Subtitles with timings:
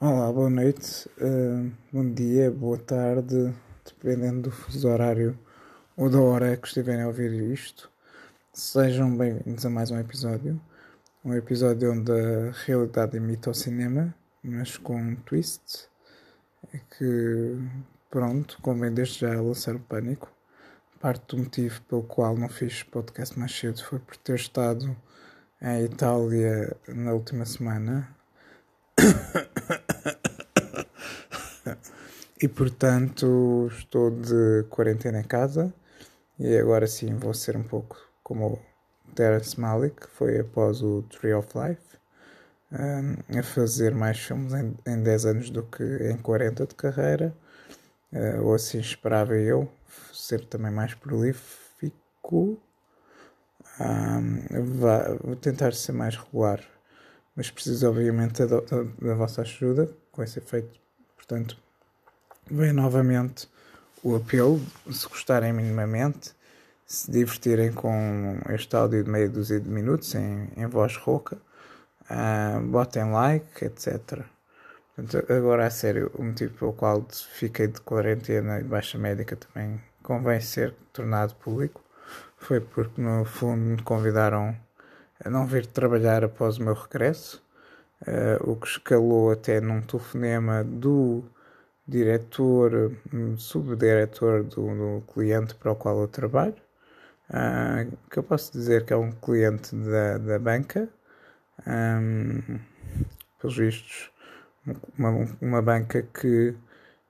[0.00, 3.54] Olá, boa noite, uh, bom dia, boa tarde,
[3.84, 5.38] dependendo do horário
[5.96, 7.88] ou da hora que estiverem a ouvir isto.
[8.52, 10.60] Sejam bem-vindos a mais um episódio.
[11.24, 14.12] Um episódio onde a realidade imita o cinema,
[14.42, 15.88] mas com um twist.
[16.98, 17.56] Que,
[18.10, 20.30] pronto, convém desde já lançar o pânico.
[21.00, 24.94] Parte do motivo pelo qual não fiz podcast mais cedo foi por ter estado
[25.62, 28.08] em Itália na última semana.
[32.44, 35.72] e portanto estou de quarentena em casa
[36.38, 38.60] e agora sim vou ser um pouco como
[39.14, 41.96] Terence Malick, foi após o Tree of Life,
[42.70, 47.34] um, a fazer mais filmes em, em 10 anos do que em 40 de carreira,
[48.12, 49.66] uh, ou assim esperava eu,
[50.12, 52.60] ser também mais prolífico.
[53.80, 54.64] Um,
[55.22, 56.60] vou tentar ser mais regular,
[57.34, 60.78] mas preciso obviamente da, da, da vossa ajuda com esse efeito.
[61.16, 61.63] Portanto,
[62.50, 63.48] vem novamente
[64.02, 66.32] o apelo, se gostarem minimamente,
[66.86, 71.38] se divertirem com este áudio de meia dúzia de minutos em, em voz rouca,
[72.10, 74.20] uh, botem like, etc.
[74.94, 79.80] Portanto, agora a sério, o motivo pelo qual fiquei de quarentena e baixa médica também
[80.02, 81.82] convém ser tornado público
[82.36, 84.54] foi porque no fundo me convidaram
[85.24, 87.42] a não vir trabalhar após o meu regresso,
[88.02, 91.24] uh, o que escalou até num telefonema do
[91.86, 92.92] diretor,
[93.36, 96.56] subdiretor do, do cliente para o qual eu trabalho,
[97.30, 100.88] uh, que eu posso dizer que é um cliente da, da banca,
[101.66, 102.58] um,
[103.38, 104.10] pelos vistos,
[104.98, 106.54] uma, uma banca que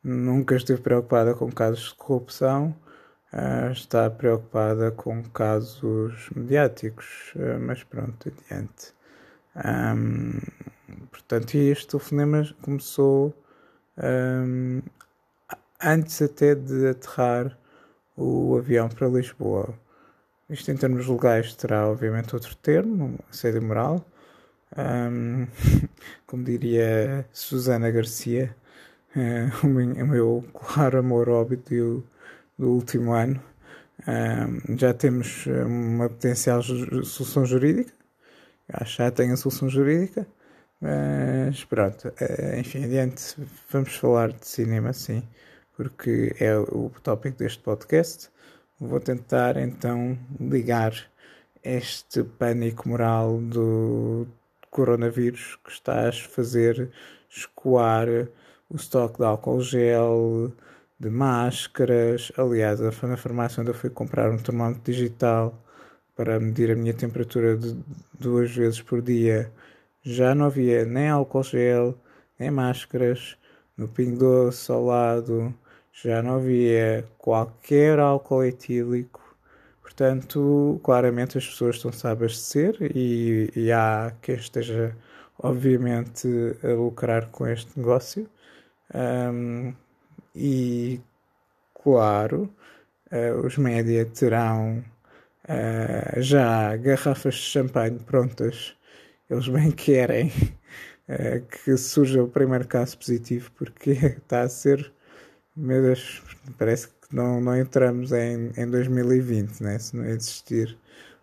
[0.02, 2.76] nunca esteve preocupada com casos de corrupção,
[3.32, 8.92] uh, está preocupada com casos mediáticos, uh, mas pronto, adiante.
[9.56, 10.40] Um,
[11.12, 13.32] portanto, este telefonema começou
[13.98, 14.82] um,
[15.82, 17.56] antes até de aterrar
[18.16, 19.74] o avião para Lisboa.
[20.48, 24.04] Isto em termos legais terá obviamente outro termo, assédio moral.
[24.76, 25.46] Um,
[26.26, 28.54] como diria Susana Garcia,
[29.62, 32.04] o, meu, o meu claro amor óbvio
[32.58, 33.40] do último ano.
[34.06, 37.92] Um, já temos uma potencial solução jurídica.
[38.72, 40.26] Acho que já tem a solução jurídica.
[40.80, 43.36] Mas pronto, eh, enfim, adiante,
[43.70, 45.22] vamos falar de cinema, sim,
[45.76, 48.30] porque é o tópico deste podcast.
[48.78, 50.92] Vou tentar então ligar
[51.62, 54.26] este pânico moral do
[54.70, 56.90] coronavírus que está a fazer
[57.30, 58.08] escoar
[58.68, 60.52] o estoque de álcool gel,
[60.98, 62.32] de máscaras.
[62.36, 65.58] Aliás, na farmácia onde eu fui comprar um termómetro digital
[66.16, 67.76] para medir a minha temperatura de
[68.18, 69.50] duas vezes por dia
[70.04, 71.98] já não havia nem álcool gel,
[72.38, 73.36] nem máscaras.
[73.76, 75.54] No Pingo Doce ao lado
[75.92, 79.22] já não havia qualquer álcool etílico.
[79.82, 84.94] Portanto, claramente as pessoas estão-se a abastecer e, e há quem esteja,
[85.38, 86.28] obviamente,
[86.62, 88.28] a lucrar com este negócio.
[88.94, 89.74] Um,
[90.34, 91.00] e,
[91.82, 92.50] claro,
[93.12, 94.84] uh, os média terão
[95.48, 98.76] uh, já garrafas de champanhe prontas
[99.28, 100.28] eles bem querem
[101.08, 103.90] uh, que surja o primeiro caso positivo, porque
[104.22, 104.92] está a ser,
[105.56, 106.22] meu Deus,
[106.58, 109.78] parece que não, não entramos em, em 2020, né?
[109.78, 110.76] se não existir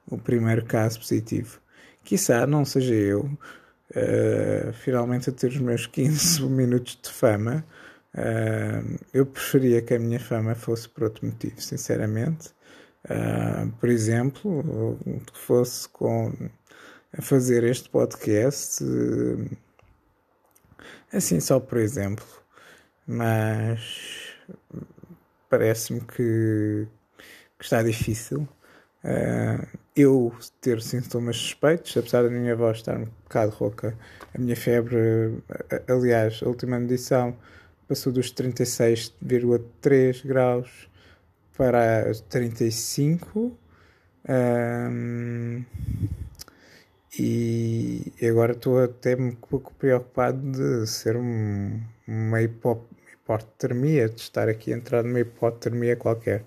[0.07, 1.59] o primeiro caso positivo.
[2.03, 7.65] Quizá não seja eu, uh, finalmente a ter os meus 15 minutos de fama.
[8.13, 12.49] Uh, eu preferia que a minha fama fosse por outro motivo, sinceramente.
[13.05, 16.31] Uh, por exemplo, que fosse com
[17.17, 19.57] a fazer este podcast, eh,
[21.13, 22.25] assim só por exemplo,
[23.05, 24.35] mas
[25.49, 26.87] parece-me que,
[27.57, 28.47] que, está difícil.
[29.03, 33.97] Uh, eu ter sintomas suspeitos, apesar da minha voz estar um bocado rouca,
[34.33, 35.43] a minha febre,
[35.87, 37.35] aliás, a última medição
[37.87, 40.87] passou dos 36,3 graus
[41.57, 43.57] para 35.
[44.29, 45.65] Um,
[47.19, 54.47] e agora estou até um pouco preocupado de ser um, uma hipo, hipotermia, de estar
[54.47, 56.43] aqui a entrar numa hipotermia qualquer.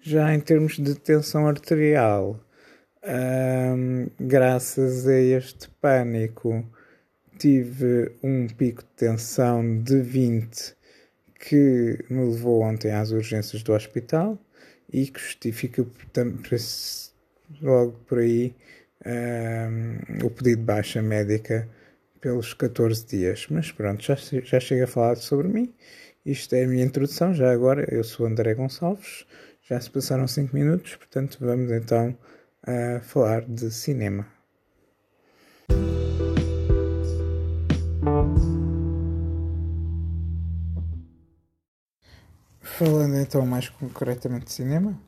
[0.00, 2.38] Já em termos de tensão arterial,
[3.04, 6.64] hum, graças a este pânico,
[7.38, 10.76] tive um pico de tensão de 20
[11.40, 14.38] que me levou ontem às urgências do hospital
[14.92, 15.84] e que justifica
[17.60, 18.54] logo por aí
[20.24, 21.68] o pedido de baixa médica
[22.20, 23.46] pelos 14 dias.
[23.50, 25.74] Mas pronto, já, já chego a falar sobre mim.
[26.24, 27.34] Isto é a minha introdução.
[27.34, 29.26] Já agora, eu sou André Gonçalves.
[29.68, 32.16] Já se passaram 5 minutos, portanto, vamos então
[32.62, 34.26] a falar de cinema.
[42.60, 44.98] Falando então mais concretamente de cinema,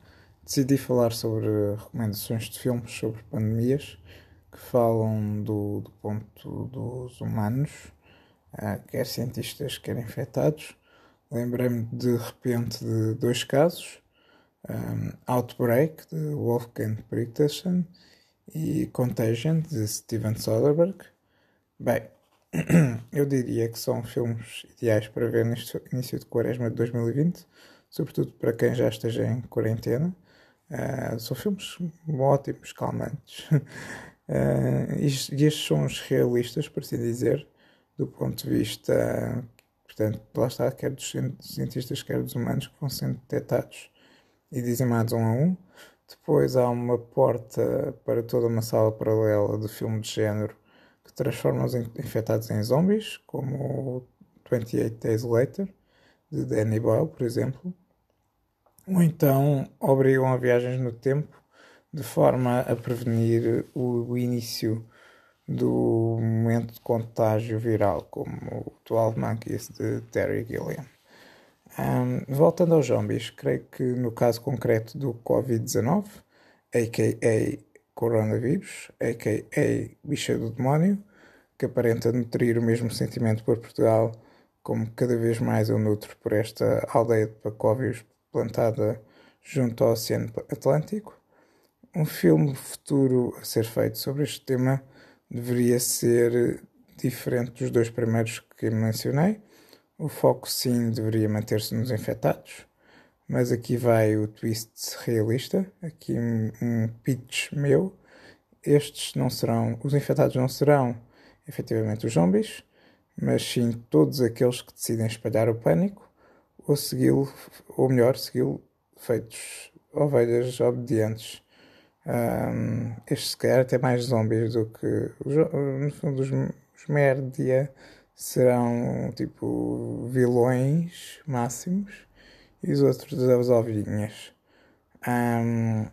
[0.45, 3.97] decidi falar sobre recomendações de filmes sobre pandemias
[4.51, 7.71] que falam do, do ponto dos humanos,
[8.53, 10.75] uh, quer cientistas, quer infectados.
[11.31, 13.99] Lembrei-me de repente de dois casos:
[14.69, 17.83] um, Outbreak, de Wolfgang Peterson,
[18.53, 21.03] e Contagion, de Steven Soderbergh.
[21.79, 22.03] Bem,
[23.11, 27.45] eu diria que são filmes ideais para ver neste início de quaresma de 2020,
[27.89, 30.15] sobretudo para quem já esteja em quarentena.
[30.69, 31.77] Uh, são filmes
[32.09, 33.49] ótimos, calmantes.
[33.51, 37.47] uh, e estes são os realistas, por assim dizer,
[37.97, 39.43] do ponto de vista,
[39.85, 43.91] portanto, lá está, quer dos cientistas, quer dos humanos que vão sendo detectados
[44.51, 45.57] e dizimados um a um.
[46.07, 50.55] Depois há uma porta para toda uma sala paralela de filme de género
[51.03, 54.07] que transforma os infectados em zombies, como
[54.51, 55.73] 28 Days Later,
[56.31, 57.73] de Danny Boyle, por exemplo.
[58.87, 61.35] Ou então obrigam a viagens no tempo
[61.91, 64.85] de forma a prevenir o início
[65.47, 70.85] do momento de contágio viral, como o 12 Monkeys de Terry Gilliam.
[71.77, 76.05] Um, voltando aos zombies, creio que no caso concreto do Covid-19,
[76.73, 77.65] a.k.a
[77.95, 79.95] coronavírus, a.k.a.
[80.03, 81.01] bicha do demónio,
[81.57, 84.11] que aparenta nutrir o mesmo sentimento por Portugal,
[84.61, 88.05] como cada vez mais eu nutro por esta aldeia de Pacóvios
[88.35, 89.01] plantada
[89.41, 91.17] junto ao Oceano Atlântico.
[91.95, 94.83] Um filme futuro a ser feito sobre este tema
[95.31, 96.61] deveria ser
[96.97, 99.39] diferente dos dois primeiros que mencionei.
[99.97, 102.65] O foco sim deveria manter-se nos infectados,
[103.25, 107.97] mas aqui vai o twist realista, aqui um, pitch meu.
[108.61, 110.93] Estes não serão, os infectados não serão
[111.47, 112.65] efetivamente os zombies,
[113.15, 116.04] mas sim todos aqueles que decidem espalhar o pânico
[116.67, 117.31] ou segui-lo,
[117.77, 118.61] ou melhor, segui-lo
[118.97, 121.41] feitos ovelhas obedientes.
[122.05, 127.73] Um, estes se calhar até mais zombies do que os, no fundo os, os merdia
[128.13, 132.05] serão tipo vilões máximos
[132.61, 134.33] e os outros as ovelhinhas.
[135.07, 135.87] Um,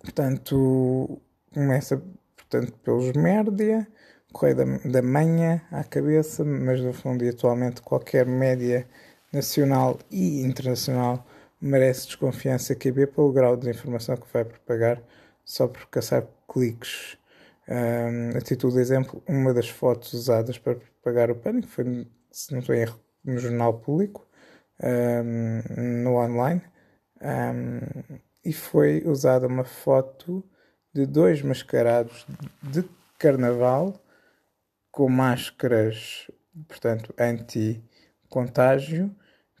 [0.00, 1.20] portanto,
[1.52, 2.02] começa
[2.36, 3.86] portanto, pelos Mérdia,
[4.32, 8.86] Correio da, da Manha à cabeça, mas no fundo e atualmente qualquer média
[9.32, 11.26] nacional e internacional
[11.60, 15.00] merece desconfiança QB pelo grau de informação que vai propagar
[15.44, 17.16] só por caçar cliques.
[17.68, 22.52] Um, a título de exemplo, uma das fotos usadas para propagar o pânico foi, se
[22.52, 24.26] não estou em erro, no jornal público,
[24.82, 26.60] um, no online,
[27.20, 30.44] um, e foi usada uma foto
[30.92, 32.26] de dois mascarados
[32.62, 32.84] de
[33.18, 33.94] carnaval
[34.90, 36.30] com máscaras,
[36.68, 39.14] portanto, anti-contágio,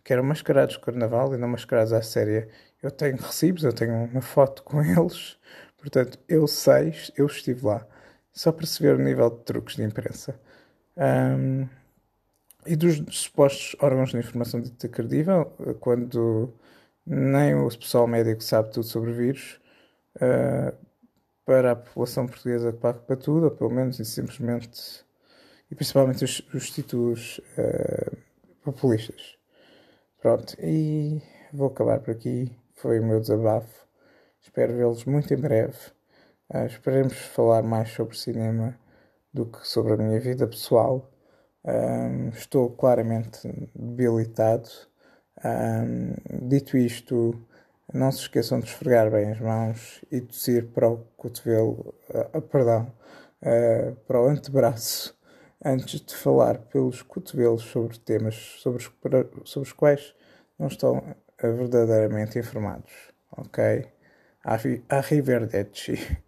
[0.04, 2.48] que eram mascarados de carnaval e não mascarados à séria.
[2.82, 5.38] Eu tenho recibos, eu tenho uma foto com eles,
[5.78, 7.86] portanto, eu sei, eu estive lá,
[8.32, 10.38] só para se ver o nível de truques de imprensa.
[10.96, 11.68] Um,
[12.66, 15.46] e dos supostos órgãos de informação dita credível,
[15.80, 16.52] quando
[17.04, 19.60] nem o pessoal médico sabe tudo sobre o vírus,
[20.16, 20.76] uh,
[21.44, 25.04] para a população portuguesa que paga para tudo, ou pelo menos e simplesmente,
[25.70, 28.16] e principalmente os, os títulos uh,
[28.62, 29.41] populistas.
[30.22, 31.20] Pronto, e
[31.52, 32.56] vou acabar por aqui.
[32.76, 33.88] Foi o meu desabafo.
[34.40, 35.76] Espero vê-los muito em breve.
[36.48, 38.78] Uh, esperemos falar mais sobre cinema
[39.34, 41.10] do que sobre a minha vida pessoal.
[41.64, 44.68] Um, estou claramente debilitado.
[45.44, 46.14] Um,
[46.48, 47.34] dito isto,
[47.92, 52.92] não se esqueçam de esfregar bem as mãos e tossir para o cotovelo, uh, perdão,
[53.42, 55.18] uh, para o antebraço,
[55.64, 58.90] antes de falar pelos cotovelos sobre temas sobre os,
[59.50, 60.14] sobre os quais
[60.58, 62.92] não estão verdadeiramente informados.
[63.36, 63.86] Ok?
[64.88, 66.22] Arrivederci.